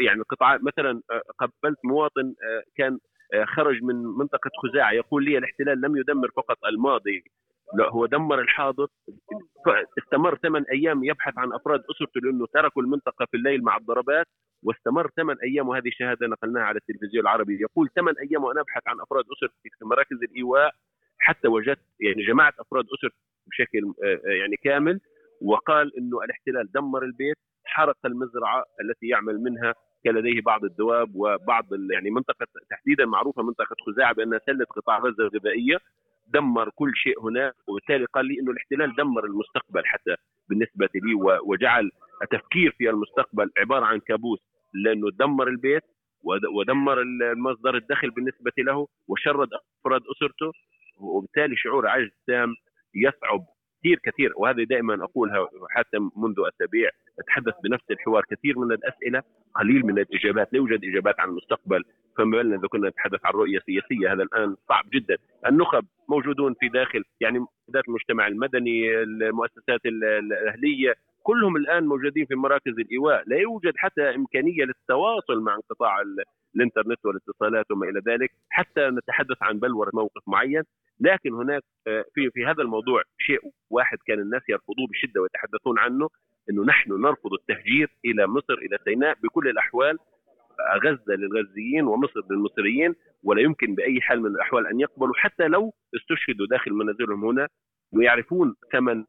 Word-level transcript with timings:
يعني 0.00 0.22
قطاعات 0.28 0.60
مثلا 0.62 1.00
قبلت 1.38 1.78
مواطن 1.84 2.34
كان 2.76 2.98
خرج 3.44 3.82
من 3.82 3.94
منطقة 3.96 4.50
خزاعة 4.62 4.92
يقول 4.92 5.24
لي 5.24 5.38
الاحتلال 5.38 5.80
لم 5.80 5.96
يدمر 5.96 6.30
فقط 6.36 6.56
الماضي 6.64 7.24
لا 7.74 7.88
هو 7.90 8.06
دمر 8.06 8.40
الحاضر. 8.40 8.86
استمر 9.98 10.36
ثمان 10.36 10.64
أيام 10.72 11.04
يبحث 11.04 11.38
عن 11.38 11.52
أفراد 11.52 11.80
أسرته 11.90 12.20
لأنه 12.20 12.46
تركوا 12.54 12.82
المنطقة 12.82 13.26
في 13.30 13.36
الليل 13.36 13.64
مع 13.64 13.76
الضربات 13.76 14.26
واستمر 14.62 15.10
ثمان 15.16 15.36
أيام 15.42 15.68
وهذه 15.68 15.90
شهادة 15.92 16.26
نقلناها 16.26 16.62
على 16.62 16.78
التلفزيون 16.78 17.22
العربي. 17.22 17.58
يقول 17.60 17.88
ثمان 17.94 18.14
أيام 18.30 18.44
وأنا 18.44 18.60
أبحث 18.60 18.82
عن 18.86 19.00
أفراد 19.00 19.24
أسرتي 19.36 19.70
في 19.78 19.84
مراكز 19.84 20.16
الإيواء 20.22 20.70
حتى 21.18 21.48
وجدت 21.48 21.86
يعني 22.00 22.26
جماعة 22.26 22.52
أفراد 22.58 22.84
أسرتي 22.84 23.16
بشكل 23.46 23.92
يعني 24.24 24.56
كامل. 24.56 25.00
وقال 25.42 25.98
إنه 25.98 26.22
الاحتلال 26.24 26.72
دمر 26.72 27.02
البيت 27.02 27.36
حرق 27.64 27.96
المزرعة 28.04 28.64
التي 28.80 29.06
يعمل 29.06 29.38
منها 29.42 29.74
كان 30.04 30.14
لديه 30.14 30.40
بعض 30.40 30.64
الدواب 30.64 31.08
وبعض 31.14 31.64
يعني 31.92 32.10
منطقة 32.10 32.46
تحديدا 32.70 33.04
معروفة 33.06 33.42
منطقة 33.42 33.76
خزاعة 33.86 34.14
بأنها 34.14 34.40
سله 34.46 34.64
قطاع 34.64 34.98
غزة 34.98 35.24
الغذائية. 35.24 35.78
دمر 36.34 36.70
كل 36.74 36.92
شيء 36.94 37.20
هناك 37.22 37.54
وبالتالي 37.66 38.04
قال 38.04 38.26
لي 38.26 38.40
إنه 38.40 38.50
الاحتلال 38.50 38.96
دمر 38.96 39.24
المستقبل 39.24 39.82
حتى 39.86 40.16
بالنسبة 40.48 40.88
لي 40.94 41.14
وجعل 41.46 41.90
التفكير 42.22 42.74
في 42.78 42.90
المستقبل 42.90 43.50
عبارة 43.58 43.84
عن 43.84 43.98
كابوس 44.00 44.38
لأنه 44.74 45.10
دمر 45.10 45.48
البيت 45.48 45.82
ودمر 46.56 47.00
المصدر 47.02 47.76
الدخل 47.76 48.10
بالنسبة 48.10 48.52
له 48.58 48.88
وشرد 49.08 49.48
أفراد 49.80 50.02
أسرته 50.16 50.52
وبالتالي 51.00 51.56
شعور 51.56 51.88
عجز 51.88 52.10
تام 52.26 52.54
يصعب 52.94 53.46
كثير 53.80 53.98
كثير. 54.04 54.32
وهذه 54.36 54.64
دائما 54.64 55.04
أقولها 55.04 55.48
حتى 55.70 55.98
منذ 56.16 56.34
أسابيع 56.38 56.90
أتحدث 57.18 57.54
بنفس 57.64 57.90
الحوار 57.90 58.24
كثير 58.30 58.58
من 58.58 58.72
الأسئلة 58.72 59.22
قليل 59.54 59.86
من 59.86 59.98
الإجابات 59.98 60.52
لا 60.52 60.56
يوجد 60.56 60.84
إجابات 60.84 61.20
عن 61.20 61.28
المستقبل 61.28 61.84
فما 62.18 62.36
بالنا 62.36 62.56
إذا 62.56 62.68
كنا 62.68 62.88
نتحدث 62.88 63.20
عن 63.24 63.32
رؤية 63.32 63.58
سياسية 63.58 64.12
هذا 64.12 64.22
الآن 64.22 64.56
صعب 64.68 64.84
جدا. 64.92 65.16
النخب 65.46 65.84
موجودون 66.08 66.54
في 66.60 66.68
داخل 66.68 67.04
يعني 67.20 67.38
مؤسسات 67.38 67.88
المجتمع 67.88 68.26
المدني 68.26 69.02
المؤسسات 69.02 69.80
الأهلية 69.86 70.94
كلهم 71.22 71.56
الآن 71.56 71.86
موجودين 71.86 72.26
في 72.26 72.34
مراكز 72.34 72.72
الإيواء. 72.78 73.22
لا 73.26 73.36
يوجد 73.36 73.72
حتى 73.76 74.02
إمكانية 74.02 74.64
للتواصل 74.64 75.40
مع 75.40 75.54
انقطاع 75.54 75.96
الإنترنت 76.56 77.06
والاتصالات 77.06 77.70
وما 77.70 77.88
إلى 77.88 78.00
ذلك 78.06 78.30
حتى 78.50 78.80
نتحدث 78.80 79.36
عن 79.42 79.58
بلوره 79.58 79.90
موقف 79.94 80.22
معين. 80.26 80.62
لكن 81.00 81.32
هناك 81.32 81.62
في 81.84 82.30
في 82.30 82.46
هذا 82.46 82.62
الموضوع 82.62 83.02
شيء 83.18 83.40
واحد 83.70 83.98
كان 84.06 84.18
الناس 84.18 84.42
يرفضوه 84.48 84.86
بشدة 84.90 85.20
ويتحدثون 85.20 85.78
عنه 85.78 86.08
إنه 86.50 86.64
نحن 86.64 86.92
نرفض 86.92 87.32
التهجير 87.32 87.88
إلى 88.04 88.26
مصر 88.26 88.54
إلى 88.54 88.78
سيناء 88.84 89.16
بكل 89.22 89.48
الأحوال 89.48 89.98
غزة 90.84 91.14
للغزيين 91.14 91.84
ومصر 91.84 92.20
للمصريين 92.30 92.94
ولا 93.24 93.42
يمكن 93.42 93.74
بأي 93.74 94.00
حال 94.00 94.20
من 94.22 94.26
الأحوال 94.26 94.66
أن 94.66 94.80
يقبلوا 94.80 95.14
حتى 95.16 95.48
لو 95.48 95.74
استشهدوا 95.96 96.46
داخل 96.50 96.72
منازلهم 96.72 97.24
هنا 97.24 97.48
ويعرفون 97.92 98.54
ثمن 98.72 99.04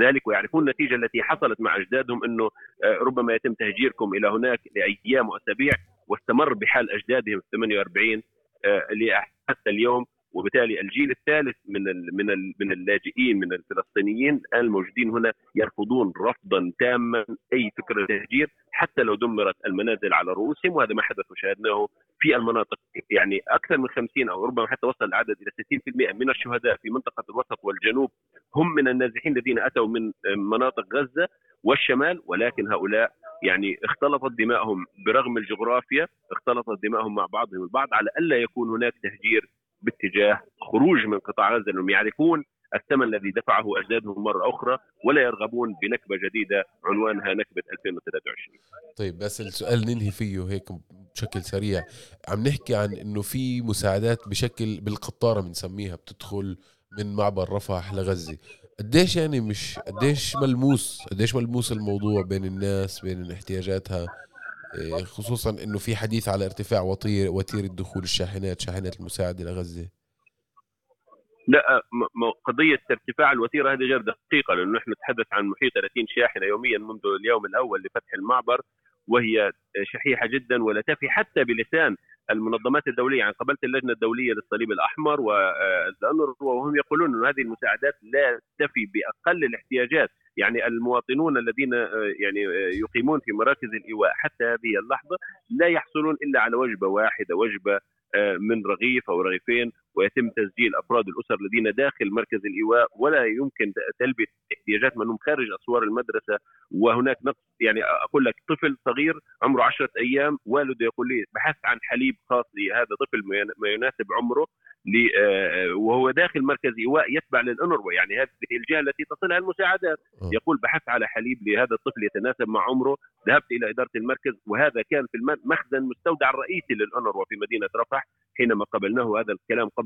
ذلك 0.00 0.26
ويعرفون 0.26 0.62
النتيجة 0.62 0.94
التي 0.94 1.22
حصلت 1.22 1.60
مع 1.60 1.76
أجدادهم 1.76 2.24
أنه 2.24 2.50
ربما 2.84 3.34
يتم 3.34 3.54
تهجيركم 3.54 4.14
إلى 4.14 4.28
هناك 4.28 4.60
لأيام 4.76 5.28
وأسابيع 5.28 5.72
واستمر 6.08 6.54
بحال 6.54 6.90
أجدادهم 6.90 7.40
في 7.40 7.46
48 7.52 8.22
حتى 9.48 9.70
اليوم. 9.70 10.04
وبالتالي 10.36 10.80
الجيل 10.80 11.10
الثالث 11.10 11.56
من 11.68 11.82
من 12.12 12.26
من 12.60 12.72
اللاجئين 12.72 13.38
من 13.38 13.52
الفلسطينيين 13.52 14.40
الموجودين 14.54 15.10
هنا 15.10 15.32
يرفضون 15.54 16.12
رفضا 16.20 16.72
تاما 16.78 17.24
أي 17.52 17.70
فكرة 17.78 18.06
تهجير 18.06 18.48
حتى 18.72 19.02
لو 19.02 19.14
دمرت 19.14 19.54
المنازل 19.66 20.12
على 20.12 20.32
رؤوسهم 20.32 20.72
وهذا 20.72 20.94
ما 20.94 21.02
حدث 21.02 21.30
وشاهدناه 21.30 21.88
في 22.20 22.36
المناطق. 22.36 22.78
يعني 23.10 23.40
أكثر 23.48 23.78
من 23.78 23.88
50 23.88 24.28
أو 24.28 24.44
ربما 24.44 24.66
حتى 24.66 24.86
وصل 24.86 25.04
العدد 25.04 25.36
إلى 25.42 25.80
60% 26.12 26.14
من 26.14 26.30
الشهداء 26.30 26.76
في 26.76 26.90
منطقة 26.90 27.24
الوسط 27.30 27.58
والجنوب 27.62 28.10
هم 28.56 28.74
من 28.74 28.88
النازحين 28.88 29.36
الذين 29.36 29.58
أتوا 29.58 29.86
من 29.86 30.12
مناطق 30.36 30.84
غزة 30.94 31.28
والشمال 31.64 32.22
ولكن 32.26 32.72
هؤلاء 32.72 33.12
يعني 33.42 33.78
اختلطت 33.84 34.32
دماءهم 34.38 34.84
برغم 35.06 35.36
الجغرافيا 35.38 36.08
اختلطت 36.32 36.78
دماءهم 36.82 37.14
مع 37.14 37.26
بعضهم 37.26 37.62
البعض 37.62 37.88
على 37.92 38.10
ألا 38.18 38.36
يكون 38.36 38.68
هناك 38.68 38.92
تهجير 39.02 39.50
باتجاه 39.82 40.40
خروج 40.60 41.06
من 41.06 41.18
قطاع 41.18 41.56
غزة 41.56 41.64
لأنهم 41.66 41.90
يعرفون 41.90 42.44
الثمن 42.74 43.14
الذي 43.14 43.30
دفعه 43.30 43.64
أجدادهم 43.80 44.24
مرة 44.24 44.50
أخرى 44.50 44.78
ولا 45.04 45.22
يرغبون 45.22 45.74
بنكبة 45.82 46.16
جديدة 46.28 46.64
عنوانها 46.84 47.34
نكبة 47.34 47.62
2023 47.72 48.58
طيب 48.96 49.18
بس 49.18 49.40
السؤال 49.40 49.80
ننهي 49.80 50.10
فيه 50.10 50.48
هيك 50.48 50.64
بشكل 51.14 51.42
سريع. 51.42 51.84
عم 52.28 52.42
نحكي 52.46 52.74
عن 52.74 52.94
إنه 52.94 53.22
في 53.22 53.62
مساعدات 53.62 54.28
بشكل 54.28 54.80
بالقطارة 54.80 55.40
بنسميها 55.40 55.96
بتدخل 55.96 56.56
من 56.98 57.16
معبر 57.16 57.52
رفح 57.52 57.94
لغزة. 57.94 58.38
قديش 58.78 59.16
يعني 59.16 59.40
مش 59.40 59.78
قديش 59.78 60.36
ملموس 60.36 61.02
قديش 61.10 61.34
ملموس 61.34 61.72
الموضوع 61.72 62.22
بين 62.22 62.44
الناس 62.44 63.00
بين 63.00 63.30
احتياجاتها 63.30 64.06
خصوصا 65.04 65.50
إنه 65.64 65.78
في 65.78 65.96
حديث 65.96 66.28
على 66.28 66.44
ارتفاع 66.44 66.80
وطير 66.80 67.30
وتيره 67.30 67.66
دخول 67.66 68.02
الشاحنات 68.02 68.60
شاحنات 68.60 69.00
المساعدة 69.00 69.44
لغزة. 69.44 69.88
لا 71.48 71.82
قضية 72.44 72.82
ارتفاع 72.90 73.32
الوتيرة 73.32 73.72
هذه 73.72 73.82
غير 73.82 74.00
دقيقة 74.00 74.54
لأنه 74.54 74.78
نحن 74.78 74.90
نتحدث 74.90 75.26
عن 75.32 75.44
محيط 75.44 75.72
30 75.74 76.06
شاحنة 76.08 76.46
يوميا 76.46 76.78
منذ 76.78 77.00
اليوم 77.20 77.46
الأول 77.46 77.82
لفتح 77.82 78.14
المعبر. 78.14 78.60
وهي 79.08 79.52
شحيحة 79.84 80.26
جدا 80.26 80.64
ولا 80.64 80.80
تفي 80.80 81.08
حتى 81.08 81.44
بلسان 81.44 81.96
المنظمات 82.30 82.88
الدولية. 82.88 83.18
يعني 83.18 83.32
قبلت 83.32 83.64
اللجنة 83.64 83.92
الدولية 83.92 84.32
للصليب 84.32 84.72
الأحمر 84.72 85.20
والأنروا 85.20 86.34
وهم 86.40 86.76
يقولون 86.76 87.14
أن 87.14 87.26
هذه 87.26 87.40
المساعدات 87.40 87.94
لا 88.02 88.40
تفي 88.58 88.86
بأقل 88.94 89.44
الاحتياجات. 89.44 90.10
يعني 90.36 90.66
المواطنون 90.66 91.38
الذين 91.38 91.72
يعني 92.20 92.40
يقيمون 92.80 93.20
في 93.24 93.32
مراكز 93.32 93.68
الإيواء 93.74 94.12
حتى 94.14 94.44
هذه 94.44 94.78
اللحظة 94.82 95.16
لا 95.60 95.66
يحصلون 95.66 96.16
إلا 96.22 96.40
على 96.40 96.56
وجبة 96.56 96.86
واحدة 96.86 97.36
وجبة 97.36 97.80
من 98.40 98.66
رغيف 98.66 99.10
أو 99.10 99.20
رغيفين 99.20 99.72
ويتم 99.96 100.28
تسجيل 100.28 100.76
أفراد 100.76 101.04
الأسر 101.08 101.36
الذين 101.40 101.74
داخل 101.74 102.10
مركز 102.10 102.40
الإيواء 102.46 102.88
ولا 102.98 103.24
يمكن 103.24 103.72
تلبية 103.98 104.26
احتياجات 104.52 104.96
من 104.98 105.06
هم 105.08 105.16
خارج 105.26 105.46
أسوار 105.60 105.82
المدرسة. 105.82 106.38
وهناك 106.70 107.16
نقص 107.24 107.44
يعني 107.60 107.84
أقول 107.84 108.24
لك 108.24 108.34
طفل 108.48 108.76
صغير 108.84 109.14
عمره 109.42 109.62
عشرة 109.62 109.90
أيام 109.98 110.38
والده 110.46 110.84
يقول 110.84 111.08
لي 111.08 111.24
بحث 111.34 111.56
عن 111.64 111.78
حليب 111.82 112.16
خاص 112.30 112.44
لهذا 112.54 112.92
الطفل 112.92 113.22
ما 113.58 113.68
يناسب 113.68 114.12
عمره 114.12 114.46
آه، 115.18 115.74
وهو 115.74 116.10
داخل 116.10 116.42
مركز 116.42 116.72
إيواء 116.78 117.16
يتبع 117.16 117.40
للانروا 117.40 117.92
يعني 117.92 118.22
هذه 118.22 118.28
الجهة 118.52 118.80
التي 118.80 119.04
تصلها 119.10 119.38
المساعدات. 119.38 119.98
يقول 120.32 120.56
بحث 120.62 120.88
على 120.88 121.06
حليب 121.06 121.48
لهذا 121.48 121.74
الطفل 121.74 122.04
يتناسب 122.04 122.48
مع 122.48 122.62
عمره. 122.62 122.96
ذهبت 123.28 123.52
إلى 123.52 123.70
إدارة 123.70 123.90
المركز 123.96 124.32
وهذا 124.46 124.82
كان 124.90 125.06
في 125.12 125.18
المخزن 125.18 125.76
المستودع 125.76 126.30
الرئيسي 126.30 126.74
للانروا 126.74 127.24
في 127.28 127.36
مدينة 127.36 127.68
رفح 127.76 128.06
حينما 128.38 128.64
قبلناه 128.64 129.20
هذا 129.20 129.32
الكلام 129.32 129.68
قبل 129.68 129.85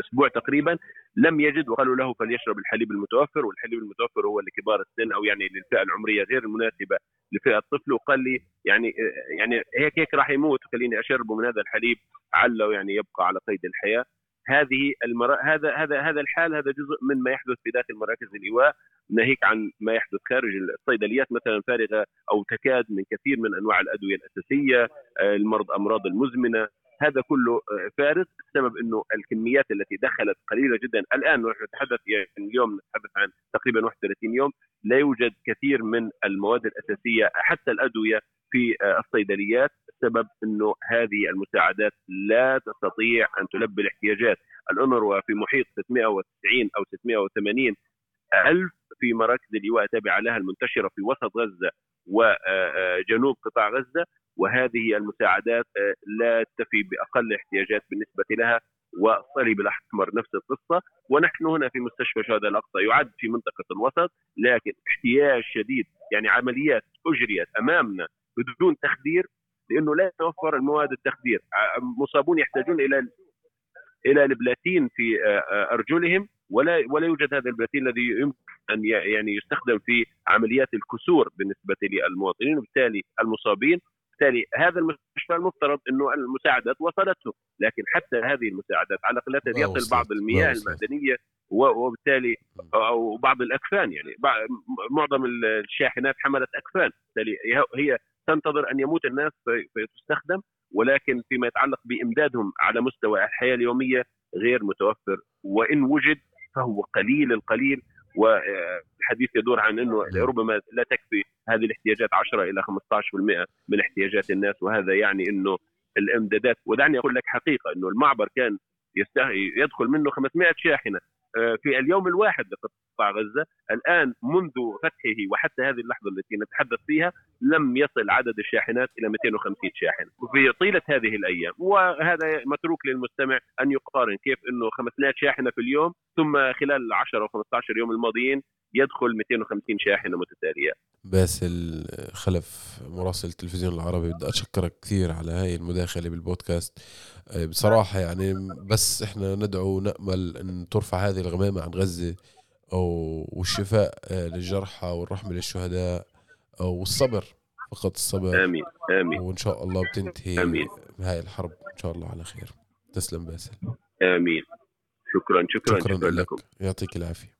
أسبوع 0.00 0.28
تقريبا 0.28 0.78
لم 1.16 1.40
يجد 1.40 1.68
وقالوا 1.68 1.96
له 1.96 2.14
فليشرب 2.14 2.58
الحليب 2.58 2.90
المتوفر 2.90 3.46
والحليب 3.46 3.78
المتوفر 3.78 4.26
هو 4.26 4.40
لكبار 4.40 4.80
السن 4.80 5.12
أو 5.12 5.24
يعني 5.24 5.44
للفئة 5.44 5.82
العمرية 5.82 6.22
غير 6.22 6.42
المناسبة 6.44 6.96
لفئة 7.32 7.58
الطفل 7.58 7.92
وقال 7.92 8.20
لي 8.20 8.38
يعني 8.64 8.94
يعني 9.38 9.62
هيك 9.78 9.98
هيك 9.98 10.14
راح 10.14 10.30
يموت 10.30 10.60
خليني 10.72 11.00
أشربه 11.00 11.34
من 11.34 11.44
هذا 11.44 11.60
الحليب 11.60 11.96
عله 12.34 12.72
يعني 12.72 12.94
يبقى 12.94 13.26
على 13.26 13.38
قيد 13.48 13.60
الحياة. 13.64 14.04
هذه 14.48 14.92
المرا... 15.04 15.36
هذا 15.44 15.74
هذا 15.74 16.00
هذا 16.00 16.20
الحال 16.20 16.54
هذا 16.54 16.70
جزء 16.70 16.98
من 17.02 17.22
ما 17.22 17.30
يحدث 17.30 17.56
في 17.64 17.70
داخل 17.70 17.94
مراكز 17.94 18.34
الإيواء 18.34 18.74
ناهيك 19.10 19.44
عن 19.44 19.70
ما 19.80 19.92
يحدث 19.94 20.20
خارج 20.30 20.52
الصيدليات 20.78 21.26
مثلا 21.32 21.60
فارغة 21.66 22.06
أو 22.32 22.42
تكاد 22.42 22.84
من 22.88 23.04
كثير 23.10 23.36
من 23.40 23.54
أنواع 23.54 23.80
الأدوية 23.80 24.14
الأساسية 24.14 24.88
آه، 25.20 25.36
المرض 25.36 25.70
أمراض 25.70 26.06
المزمنة. 26.06 26.68
هذا 27.02 27.20
كله 27.28 27.54
آه، 27.54 27.90
فارغ 27.98 28.24
بسبب 28.48 28.76
إنه 28.76 29.04
الكميات 29.14 29.64
التي 29.70 29.96
دخلت 29.96 30.36
قليلة 30.50 30.78
جدا. 30.82 30.98
الآن 31.14 31.40
نحن 31.40 31.64
نتحدث 31.64 32.00
يعني 32.06 32.48
اليوم 32.48 32.74
نتحدث 32.74 33.10
عن 33.16 33.28
تقريبا 33.52 33.84
31 33.84 34.34
يوم. 34.34 34.50
لا 34.84 34.98
يوجد 34.98 35.32
كثير 35.46 35.82
من 35.82 36.10
المواد 36.24 36.66
الأساسية 36.66 37.30
حتى 37.34 37.70
الأدوية 37.70 38.20
في 38.50 38.74
آه، 38.82 38.98
الصيدليات 38.98 39.70
بسبب 39.88 40.26
إنه 40.44 40.74
هذه 40.90 41.28
المساعدات 41.30 41.92
لا 42.28 42.58
تستطيع 42.58 43.28
أن 43.40 43.46
تلبي 43.52 43.82
الاحتياجات. 43.82 44.36
الأونروا 44.72 45.20
في 45.20 45.34
محيط 45.34 45.66
690 45.66 46.70
أو 46.76 46.84
680 46.84 47.74
ألف 48.46 48.72
في 49.00 49.12
مراكز 49.12 49.54
اللواء 49.54 49.84
التابعه 49.84 50.20
لها 50.20 50.36
المنتشرة 50.36 50.88
في 50.88 51.02
وسط 51.02 51.36
غزة 51.36 51.70
وجنوب 52.06 53.36
آه، 53.36 53.50
قطاع 53.50 53.68
غزة. 53.68 54.04
وهذه 54.40 54.96
المساعدات 54.96 55.64
آه، 55.76 55.94
لا 56.20 56.44
تفي 56.58 56.82
بأقل 56.82 57.34
احتياجات 57.34 57.82
بالنسبة 57.90 58.24
لها 58.30 58.60
والصليب 59.00 59.60
الاحمر 59.60 60.10
نفس 60.14 60.34
القصة. 60.34 60.82
ونحن 61.10 61.46
هنا 61.46 61.68
في 61.68 61.80
مستشفى 61.80 62.22
شهداء 62.22 62.50
الأقصى 62.50 62.78
يعد 62.88 63.10
في 63.18 63.28
منطقة 63.28 63.64
الوسط 63.70 64.12
لكن 64.36 64.72
احتياج 64.88 65.42
شديد 65.54 65.86
يعني 66.12 66.28
عمليات 66.28 66.82
أجريت 67.06 67.48
أمامنا 67.58 68.06
بدون 68.36 68.76
تخدير 68.82 69.26
لأنه 69.70 69.96
لا 69.96 70.06
يتوفر 70.06 70.56
المواد 70.56 70.92
التخدير. 70.92 71.40
مصابون 71.98 72.38
يحتاجون 72.38 72.80
إلى 72.80 73.08
إلى 74.06 74.24
البلاتين 74.24 74.88
في 74.88 75.18
أرجلهم 75.72 76.28
ولا 76.50 76.84
ولا 76.90 77.06
يوجد 77.06 77.34
هذا 77.34 77.50
البلاتين 77.50 77.88
الذي 77.88 78.20
يمكن 78.20 78.38
أن 78.70 78.84
يعني 78.84 79.36
يستخدم 79.36 79.78
في 79.78 80.06
عمليات 80.28 80.68
الكسور 80.74 81.28
بالنسبة 81.38 81.76
للمواطنين 81.82 82.58
وبالتالي 82.58 83.02
المصابين. 83.20 83.80
بالتالي 84.20 84.44
هذا 84.56 84.80
المستشفى 84.80 85.34
المفترض 85.34 85.78
إنه 85.90 86.14
المساعدات 86.14 86.76
وصلته 86.80 87.32
لكن 87.60 87.82
حتى 87.86 88.16
هذه 88.16 88.48
المساعدات 88.48 88.98
على 89.04 89.20
قلتها 89.20 89.60
يصل 89.60 89.96
بعض 89.96 90.12
المياه 90.12 90.52
المعدنيه 90.52 91.16
وبالتالي 91.50 92.36
أو 92.74 93.16
بعض 93.16 93.42
الأكفان 93.42 93.92
يعني 93.92 94.14
معظم 94.90 95.24
الشاحنات 95.24 96.14
حملت 96.18 96.48
أكفان 96.54 96.90
بالتالي 96.90 97.36
هي 97.76 97.98
تنتظر 98.26 98.70
أن 98.72 98.80
يموت 98.80 99.04
الناس 99.04 99.32
فيستخدم 99.74 100.40
ولكن 100.74 101.22
فيما 101.28 101.46
يتعلق 101.46 101.78
بإمدادهم 101.84 102.52
على 102.60 102.80
مستوى 102.80 103.24
الحياة 103.24 103.54
اليومية 103.54 104.02
غير 104.36 104.64
متوفر 104.64 105.16
وإن 105.42 105.82
وجد 105.82 106.18
فهو 106.56 106.82
قليل 106.94 107.32
القليل 107.32 107.82
والحديث 109.10 109.36
يدور 109.36 109.60
عن 109.60 109.78
إنه 109.78 110.04
ربما 110.16 110.60
لا 110.72 110.84
تكفي 110.90 111.22
هذه 111.48 111.64
الاحتياجات 111.64 112.08
10 112.12 112.42
إلى 112.42 112.62
15% 112.62 113.46
من 113.68 113.80
احتياجات 113.80 114.30
الناس 114.30 114.62
وهذا 114.62 114.94
يعني 114.94 115.28
إنه 115.28 115.58
الإمدادات. 115.98 116.56
ودعني 116.66 116.98
أقول 116.98 117.14
لك 117.14 117.22
حقيقة 117.26 117.72
إنه 117.76 117.88
المعبر 117.88 118.28
كان 118.36 118.58
يدخل 119.56 119.86
منه 119.86 120.10
500 120.10 120.52
شاحنة. 120.56 120.98
آه، 121.36 121.56
في 121.62 121.78
اليوم 121.78 122.08
الواحد 122.08 122.44
لقطاع 122.52 123.10
غزة، 123.10 123.46
الآن 123.70 124.14
منذ 124.22 124.52
فتحه 124.82 125.20
وحتى 125.32 125.62
هذه 125.62 125.80
اللحظة 125.80 126.10
التي 126.10 126.36
نتحدث 126.36 126.78
فيها 126.86 127.12
لم 127.40 127.76
يصل 127.76 128.10
عدد 128.10 128.38
الشاحنات 128.38 128.88
إلى 128.98 129.08
250 129.08 129.70
شاحنة. 129.74 130.10
في 130.32 130.52
طيلة 130.60 130.82
هذه 130.88 131.16
الأيام، 131.16 131.52
وهذا 131.58 132.42
متروك 132.46 132.86
للمستمع 132.86 133.38
أن 133.60 133.70
يقارن 133.70 134.16
كيف 134.16 134.38
إنه 134.50 134.70
500 134.70 135.12
شاحنة 135.16 135.50
في 135.50 135.60
اليوم 135.60 135.94
ثم 136.16 136.52
خلال 136.52 136.92
10 136.92 137.22
أو 137.22 137.28
15 137.28 137.76
يوم 137.76 137.90
الماضيين 137.90 138.42
يدخل 138.74 139.16
250 139.16 139.76
شاحنة 139.78 140.18
متتالية. 140.18 140.72
باسل 141.04 141.84
خلف 142.12 142.78
مراسل 142.88 143.28
التلفزيون 143.28 143.74
العربي 143.74 144.12
بدي 144.12 144.28
اشكرك 144.28 144.74
كثير 144.82 145.12
على 145.12 145.32
هاي 145.32 145.54
المداخلة 145.56 146.08
بالبودكاست. 146.10 146.78
آه، 147.28 147.46
بصراحة 147.46 147.98
يعني 148.00 148.34
بس 148.70 149.02
إحنا 149.02 149.34
ندعو 149.34 149.80
نامل 149.80 150.36
إن 150.36 150.68
ترفع 150.68 151.08
هذه 151.08 151.20
الغمامة 151.20 151.62
عن 151.62 151.68
غزة 151.70 152.16
والشفاء 152.72 153.98
آه، 154.04 154.28
للجرحى 154.28 154.86
والرحمة 154.86 155.32
للشهداء 155.32 156.06
والصبر 156.60 157.24
فقط 157.72 157.94
الصبر. 157.94 158.44
آمين 158.44 158.64
آمين. 159.00 159.20
وإن 159.20 159.36
شاء 159.36 159.64
الله 159.64 159.82
بتنتهي 159.90 160.42
آمين. 160.42 160.68
هاي 161.00 161.18
الحرب. 161.18 161.50
إن 161.50 161.76
شاء 161.76 161.92
الله 161.92 162.08
على 162.08 162.24
خير. 162.24 162.50
تسلم 162.92 163.24
باسل. 163.24 163.52
آمين. 164.02 164.42
شكرا 165.14 165.46
شكرا 165.48 165.80
شكرا, 165.80 165.96
شكرا 165.96 166.10
لك. 166.10 166.18
لكم. 166.18 166.36
يعطيك 166.60 166.96
العافية. 166.96 167.39